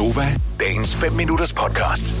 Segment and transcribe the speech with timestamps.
[0.00, 2.14] Gonova, dagens 5 minutters podcast.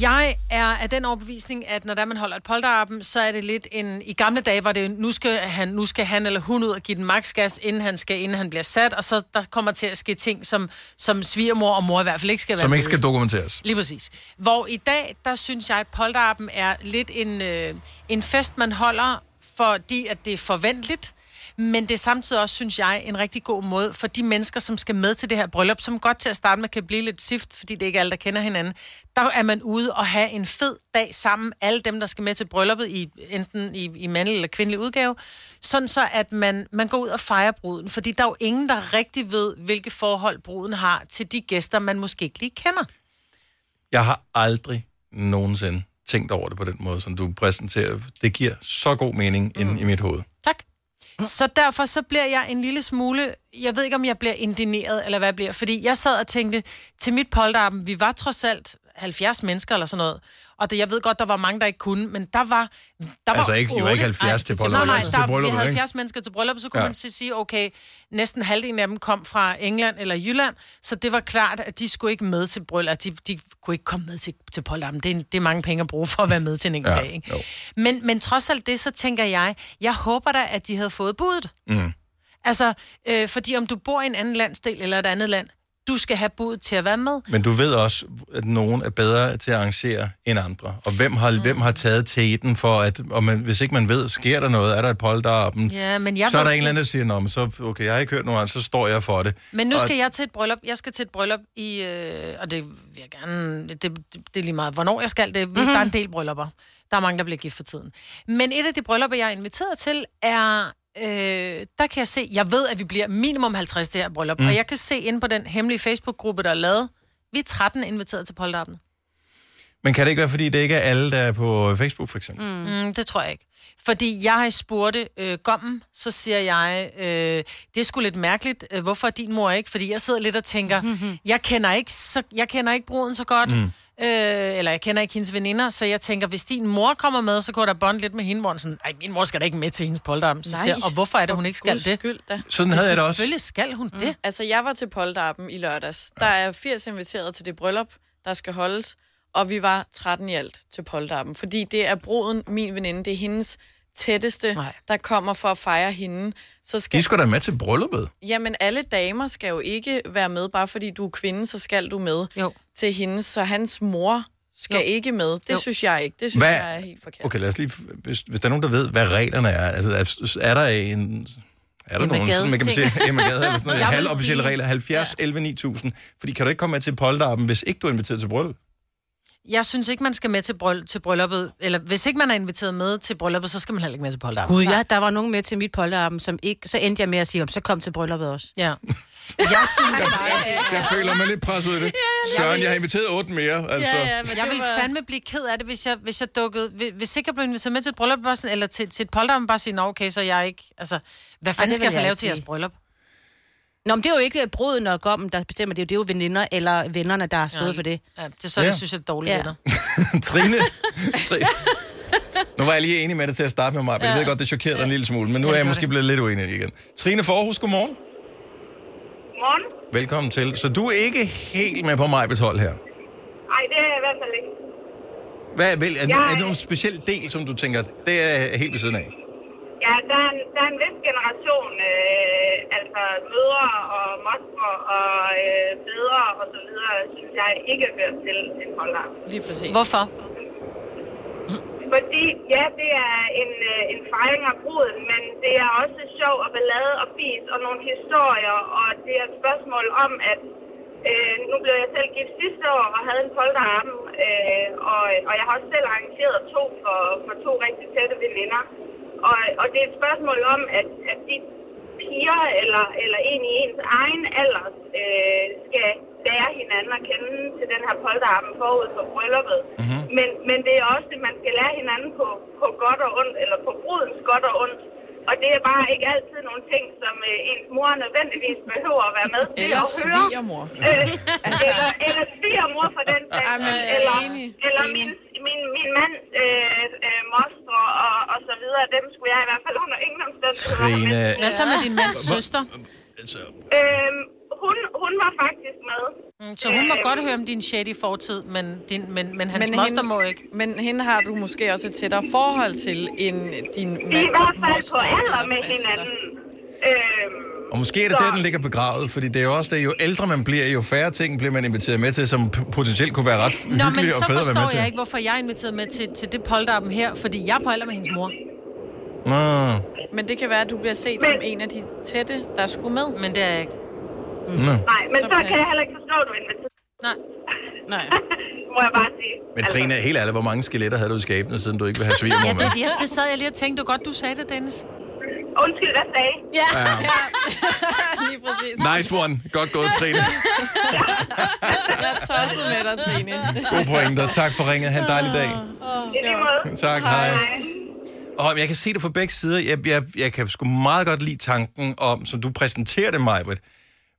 [0.00, 3.44] Jeg er af den overbevisning, at når der man holder et polterappen, så er det
[3.44, 4.02] lidt en...
[4.02, 6.80] I gamle dage var det, nu skal han, nu skal han eller hun ud og
[6.80, 9.86] give den maksgas, inden han skal, inden han bliver sat, og så der kommer til
[9.86, 12.72] at ske ting, som, som svigermor og mor i hvert fald ikke skal være Som
[12.72, 13.02] ikke skal i.
[13.02, 13.60] dokumenteres.
[13.64, 14.10] Lige præcis.
[14.36, 17.74] Hvor i dag, der synes jeg, at polterappen er lidt en, øh,
[18.08, 19.22] en fest, man holder,
[19.56, 21.13] fordi at det er forventeligt.
[21.56, 24.78] Men det er samtidig også, synes jeg, en rigtig god måde for de mennesker, som
[24.78, 27.22] skal med til det her bryllup, som godt til at starte med kan blive lidt
[27.22, 28.74] sift, fordi det er ikke alle, der kender hinanden.
[29.16, 32.34] Der er man ude og have en fed dag sammen, alle dem, der skal med
[32.34, 35.14] til brylluppet, i, enten i, i mandlig eller kvindelig udgave,
[35.60, 37.88] sådan så, at man, man går ud og fejrer bruden.
[37.88, 41.78] Fordi der er jo ingen, der rigtig ved, hvilke forhold bruden har til de gæster,
[41.78, 42.84] man måske ikke lige kender.
[43.92, 48.00] Jeg har aldrig nogensinde tænkt over det på den måde, som du præsenterer.
[48.22, 49.60] Det giver så god mening mm.
[49.60, 50.22] inde i mit hoved.
[51.24, 55.04] Så derfor så bliver jeg en lille smule, jeg ved ikke om jeg bliver indineret,
[55.04, 56.62] eller hvad jeg bliver, fordi jeg sad og tænkte,
[57.00, 60.20] til mit polterappen, vi var trods alt 70 mennesker eller sådan noget,
[60.58, 62.70] og det, jeg ved godt, der var mange, der ikke kunne, men der var...
[63.26, 65.26] Der Altså var ikke- I var ikke 70 til polterappen, Nej, nej, altså til der,
[65.26, 65.78] brylluppet, vi havde ikke?
[65.80, 66.88] 70 mennesker til brylluppet, så kunne Ja.
[66.88, 67.70] man så sige, okay,
[68.10, 71.88] næsten halvdelen af dem kom fra England eller Jylland, så det var klart, at de
[71.88, 75.00] skulle ikke med til bryllup, de, de kunne ikke komme med til, til polterappen.
[75.00, 76.94] Det er, det er mange penge at bruge for at være med til en enkelt
[76.96, 77.30] Ja, dag, ikke?
[77.30, 77.36] jo.
[77.76, 81.16] Men, men trods alt det, så tænker jeg, jeg håber da, at de havde fået
[81.16, 81.48] budet.
[81.66, 81.92] Mm.
[82.44, 82.72] Altså,
[83.08, 85.48] øh, fordi om du bor i en anden landsdel eller et andet land,
[85.88, 87.20] du skal have bud til at være med.
[87.28, 90.76] Men du ved også, at nogen er bedre til at arrangere end andre.
[90.86, 91.40] Og hvem har, mm.
[91.40, 94.78] hvem har taget teten for, at og man, hvis ikke man ved, sker der noget,
[94.78, 97.04] er der et polterappen, Ja, men jeg så er der en eller anden, der siger,
[97.04, 99.34] Nå, men så, okay, jeg har ikke hørt nogen, så står jeg for det.
[99.52, 100.58] Men nu Og- skal jeg til et bryllup.
[100.64, 103.98] Jeg skal til et bryllup i, øh, og det vil jeg gerne, det, det,
[104.34, 105.48] det er lige meget, hvornår jeg skal det.
[105.48, 105.66] Mm-hmm.
[105.66, 106.46] Der er en del bryllupper.
[106.90, 107.90] Der er mange, der bliver gift for tiden.
[108.28, 112.28] Men et af de bryllupper, jeg er inviteret til, er, øh, der kan jeg se,
[112.32, 114.46] jeg ved, at vi bliver minimum 50 det her bryllup, mm.
[114.46, 116.88] og jeg kan se inde på den hemmelige Facebook-gruppe, der er lavet,
[117.32, 118.76] vi er 13 inviteret til polterappen.
[119.84, 122.18] Men kan det ikke være, fordi det ikke er alle, der er på Facebook, for
[122.18, 122.46] eksempel?
[122.46, 122.86] Mm.
[122.86, 123.44] Mm, det tror jeg ikke.
[123.86, 127.04] Fordi jeg har spurgt øh, gommen, så siger jeg, øh,
[127.74, 129.70] det er sgu lidt mærkeligt, øh, hvorfor er din mor ikke?
[129.70, 130.82] Fordi jeg sidder lidt og tænker,
[131.24, 133.62] jeg kender ikke, så, jeg kender ikke bruden så godt, mm.
[133.64, 133.68] øh,
[134.58, 137.52] eller jeg kender ikke hendes veninder, så jeg tænker, hvis din mor kommer med, så
[137.52, 139.70] går der bånd lidt med hende, hvor sådan, ej, min mor skal da ikke med
[139.70, 140.44] til hendes polterappen.
[140.44, 140.62] Så Nej.
[140.62, 141.98] siger, og hvorfor er det, hun ikke skal Guds det?
[141.98, 142.42] Skyld, da.
[142.48, 143.16] Sådan havde jeg det også.
[143.16, 144.16] Selvfølgelig skal hun det.
[144.22, 146.12] Altså, jeg var til polterappen i lørdags.
[146.20, 147.88] Der er 80 inviteret til det bryllup,
[148.24, 148.96] der skal holdes,
[149.34, 151.34] og vi var 13 i alt til polterappen.
[151.34, 153.58] Fordi det er bruden, min veninde, det er hendes
[153.96, 154.72] tætteste, Nej.
[154.88, 156.32] der kommer for at fejre hende.
[156.64, 158.08] Så skal, De skal da med til brylluppet.
[158.22, 161.88] Jamen, alle damer skal jo ikke være med, bare fordi du er kvinde, så skal
[161.88, 162.52] du med Jo.
[162.76, 163.22] til hende.
[163.22, 164.24] Så hans mor
[164.56, 164.82] skal Jo.
[164.82, 165.32] ikke med.
[165.32, 165.58] Det Jo.
[165.58, 166.16] synes jeg ikke.
[166.20, 167.26] Det synes Hvad- jeg er helt forkert.
[167.26, 167.72] Okay, lad os lige...
[168.04, 171.26] Hvis, hvis der er nogen, der ved, hvad reglerne er, altså er, er der en...
[171.86, 172.92] Er der nogen, sådan, man kan Gade-ting.
[172.92, 176.46] sige, Emma Gade eller sådan noget, Jeg vil halvofficielle regler, 70, 11, 9000, fordi kan
[176.46, 178.54] du ikke komme med til polterappen, hvis ikke du er inviteret til bryllup?
[179.48, 182.34] Jeg synes ikke, man skal med til, bryll- til brylluppet, eller hvis ikke man er
[182.34, 184.56] inviteret med til brylluppet, så skal man heller ikke med til polterappen.
[184.56, 186.68] Gud ja, der var nogen med til mit polterappen, som ikke...
[186.68, 188.46] Så endte jeg med at sige, om så kom til brylluppet også.
[188.56, 188.74] Ja.
[189.38, 190.30] Jeg synes bare,
[190.72, 191.92] Jeg føler mig lidt presset ud af det.
[192.36, 193.96] Søren, jeg har inviteret otte mere, altså.
[194.24, 196.92] men Jeg vil fandme blive ked af det, hvis jeg, hvis jeg dukkede...
[196.96, 198.18] Hvis, ikke jeg blev inviteret med til et bryllup,
[198.50, 200.64] eller til, til et polterappen, bare sige, nå okay, så jeg ikke...
[200.78, 200.98] Altså,
[201.40, 202.72] hvad fanden det skal jeg så jeg lave til jeres bryllup?
[203.86, 205.88] Nå, men det er jo ikke bruden og gommen, der bestemmer det.
[205.88, 207.78] Det er jo veninder eller vennerne, der har stået Ja.
[207.78, 208.00] for det.
[208.18, 208.64] Ja, det er så, Ja.
[208.64, 208.70] ja.
[208.70, 209.36] det synes jeg er dårligt Ja.
[209.36, 209.42] ja.
[209.42, 209.54] venner.
[210.28, 210.56] Trine,
[211.28, 211.46] Trine.
[212.58, 214.24] Nu var jeg lige enig med det til at starte med mig, men jeg ved
[214.26, 215.88] godt, det chokerede dig en lille smule, men nu er jeg måske det.
[215.88, 216.70] blevet lidt uenig igen.
[216.98, 217.94] Trine Forhus, godmorgen.
[219.42, 219.64] Morgen?
[219.92, 220.56] Velkommen til.
[220.56, 222.18] Så du er ikke helt med på mig
[222.48, 222.74] hold her.
[223.52, 224.50] Nej, det er jeg i hvert fald ikke.
[225.56, 228.72] Hvad, vel, er, Jeg- er det nogen speciel del, som du tænker, det er helt
[228.74, 229.08] ved siden af?
[229.86, 232.43] Ja, der er en, der er en vis generation, øh,
[232.78, 233.02] altså
[233.32, 235.12] mødre og mostre og
[235.44, 239.10] øh, fædre og så videre, synes jeg ikke hører til en holdart.
[239.32, 239.70] Lige præcis.
[239.76, 240.04] Hvorfor?
[241.94, 242.24] Fordi,
[242.54, 246.50] ja, det er en, øh, en fejring af bruden, men det er også sjov og
[246.54, 250.40] ballade og fis og nogle historier, og det er et spørgsmål om, at
[251.10, 255.32] øh, nu blev jeg selv gift sidste år og havde en polterappen, øh, og, og
[255.38, 258.62] jeg har også selv arrangeret to for, for to rigtig tætte veninder.
[259.28, 261.36] Og, og det er et spørgsmål om, at, at de
[262.08, 264.66] piger eller, eller en i ens egen alder
[265.00, 265.90] øh, skal
[266.26, 269.60] lære hinanden at kende til den her polterappen forud for brylluppet.
[269.80, 270.02] Mm-hmm.
[270.16, 272.26] Men, men det er også, at man skal lære hinanden på,
[272.60, 274.80] på godt og ondt, eller på brudens godt og ondt.
[275.30, 279.14] Og det er bare ikke altid nogle ting, som øh, ens mor nødvendigvis behøver at
[279.18, 280.22] være med til Eller at høre.
[280.22, 280.62] svigermor.
[280.88, 281.08] Øh,
[281.68, 283.56] eller, eller svigermor for den sags er
[283.96, 284.46] eller, enig.
[284.66, 284.94] eller Enig.
[284.96, 285.10] min,
[285.46, 287.53] min, min mands øh, øh, mostre
[288.06, 288.84] og, og så videre.
[288.96, 290.76] Dem skulle jeg i hvert fald under ingen omstændigheder.
[290.76, 292.60] Trine, Hvad så med din mands søster?
[293.20, 293.38] altså,
[293.78, 294.20] Øhm,
[294.62, 296.02] hun, hun var faktisk med.
[296.40, 299.62] Mm, Så hun må godt høre om din shady fortid, men, din, men, men hans
[299.70, 300.42] Men moster hende- må ikke.
[300.60, 303.38] Men hende har du måske også et tættere forhold til, end
[303.76, 306.12] din er mands i hvert fald moster på alder eller med hinanden.
[306.88, 307.13] Øhm,
[307.74, 309.84] Og måske er det Så- der, den ligger begravet, fordi det er jo også det,
[309.84, 312.40] jo ældre man bliver, jo færre ting bliver man inviteret med til, som
[312.78, 314.76] potentielt kunne være ret Nå, men hyggelige og så fede at være med forstår til.
[314.78, 317.62] jeg ikke, hvorfor jeg er inviteret med til, til det polterappen her, fordi jeg er
[317.66, 318.28] på alder med hendes mor.
[319.32, 319.40] Nå.
[320.16, 321.80] Men det kan være, at du bliver set Men- som en af de
[322.10, 323.06] tætte, der skulle med.
[323.22, 323.76] Men det er jeg ikke.
[324.48, 324.54] Nå.
[324.92, 326.72] nej, men Så så, kan jeg heller ikke forstå, at du er inviteret.
[327.08, 327.16] Nej.
[327.94, 328.04] Nej.
[328.74, 329.34] må jeg bare sige.
[329.56, 332.06] Men Trine, helt ærligt, hvor mange skeletter havde du i skabene, siden du ikke vil
[332.10, 332.62] have svigermor Ja, med?
[332.64, 334.76] det, det, det sad jeg lige og tænkte, var godt, du sagde det, Dennis.
[335.62, 336.34] Undskyld, hvad sagde?
[336.60, 336.94] Ja, ja.
[338.28, 338.74] lige præcis.
[338.96, 339.40] Nice one.
[339.52, 340.18] Godt gået, Trine.
[342.02, 343.32] Jeg er tosset med dig, Trine.
[343.70, 344.26] God pointer.
[344.32, 344.90] Tak for ringet.
[344.90, 345.48] Ha' en dejlig dag.
[345.48, 346.76] Måde.
[346.76, 347.28] Tak, hej.
[347.28, 347.38] Hej.
[348.38, 349.58] Og jeg kan se det fra begge sider.
[349.58, 353.58] Jeg, jeg, jeg kan sgu meget godt lide tanken om, som du præsenterer det, Majbrit,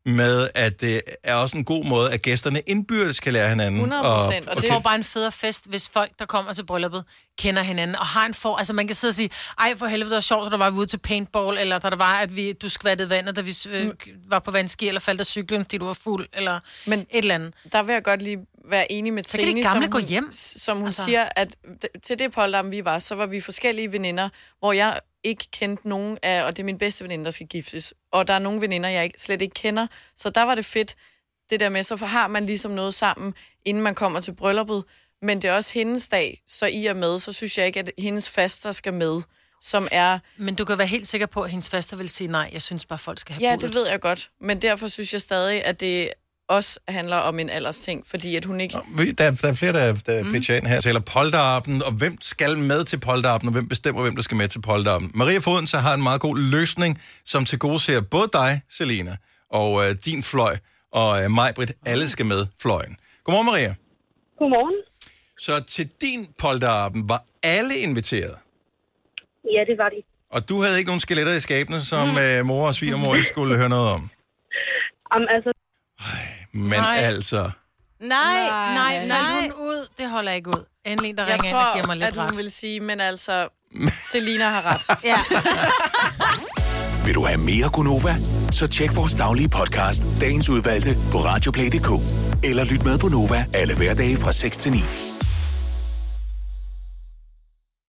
[0.05, 3.75] med at det er også en god måde, at gæsterne indbyrdes kan lære hinanden.
[3.81, 4.45] 100 procent.
[4.47, 7.03] Og Og det det får bare en federe fest, hvis folk, der kommer til brylluppet,
[7.39, 8.55] kender hinanden og har en for...
[8.55, 9.29] Altså, man kan sidde og sige,
[9.59, 11.89] ej, for helvede, det var sjovt, at der var vi ude til paintball, eller da
[11.89, 13.89] der var, at vi, du skvattede vandet, da vi øh,
[14.27, 17.35] var på vandski, eller faldt af cyklen, fordi du var fuld, eller Men- et eller
[17.35, 17.53] andet.
[17.71, 18.37] der vil jeg godt lige
[18.69, 20.29] være enig med Så kan de Trine, gamle som gå hjem.
[20.31, 21.06] som hun Altså.
[21.06, 21.56] siger, at
[22.03, 24.29] til det polterappen, vi var, så var vi forskellige veninder,
[24.59, 27.94] hvor jeg ikke kendte nogen af, og det er min bedste veninde, der skal giftes.
[28.12, 29.88] Og der er nogle veninder, jeg ikke, slet ikke kender.
[30.15, 30.95] Så der var det fedt,
[31.50, 33.33] det der med, så har man ligesom noget sammen,
[33.65, 34.83] inden man kommer til brylluppet.
[35.21, 37.91] Men det er også hendes dag, så I er med, så synes jeg ikke, at
[37.97, 39.21] hendes faster skal med,
[39.62, 42.50] som er Men du kan være helt sikker på, at hendes faster vil sige nej.
[42.53, 43.62] Jeg synes bare, folk skal have Ja, budet.
[43.62, 44.29] det ved jeg godt.
[44.41, 46.09] Men derfor synes jeg stadig, at det
[46.47, 48.77] også handler om en alders ting, fordi at hun ikke...
[49.18, 50.31] Der, der er flere, der, der mm.
[50.31, 54.15] pitcher ind her, taler polterappen, og hvem skal med til polterappen, og hvem bestemmer, hvem
[54.15, 55.12] der skal med til polterappen.
[55.15, 59.18] Maria Foden så har en meget god løsning, som tilgodeser både dig, Selena,
[59.50, 60.57] og øh, din fløj,
[60.92, 62.98] og øh, mig, Britt, alle skal med fløjen.
[63.24, 63.75] Godmorgen, Maria.
[64.39, 64.75] Godmorgen.
[65.39, 68.36] Så til din polterappen var alle inviteret,
[69.56, 70.01] Ja, det var de.
[70.30, 73.57] og du havde ikke nogen skeletter i skabene, som øh, mor og svigermor ikke skulle
[73.57, 74.09] høre noget om.
[75.12, 75.51] Om, altså,
[76.55, 76.97] Men Nej.
[77.01, 77.49] altså...
[77.99, 78.33] Nej,
[78.73, 79.41] Nej, faldt nej.
[79.41, 79.87] hun ud?
[79.97, 80.63] Det holder ikke ud.
[80.85, 82.37] Endelig en, der Jeg ringer ind og giver tror, mig lidt at hun ret.
[82.37, 83.47] vil sige, men altså,
[84.11, 84.97] Selina har ret.
[85.03, 85.17] Ja.
[87.05, 88.15] Vil du have mere Gunova?
[88.51, 91.89] Så tjek vores daglige podcast, dagens udvalgte, på radioplay.dk.
[92.43, 94.79] Eller lyt med på Nova alle hverdage fra 6 til 9.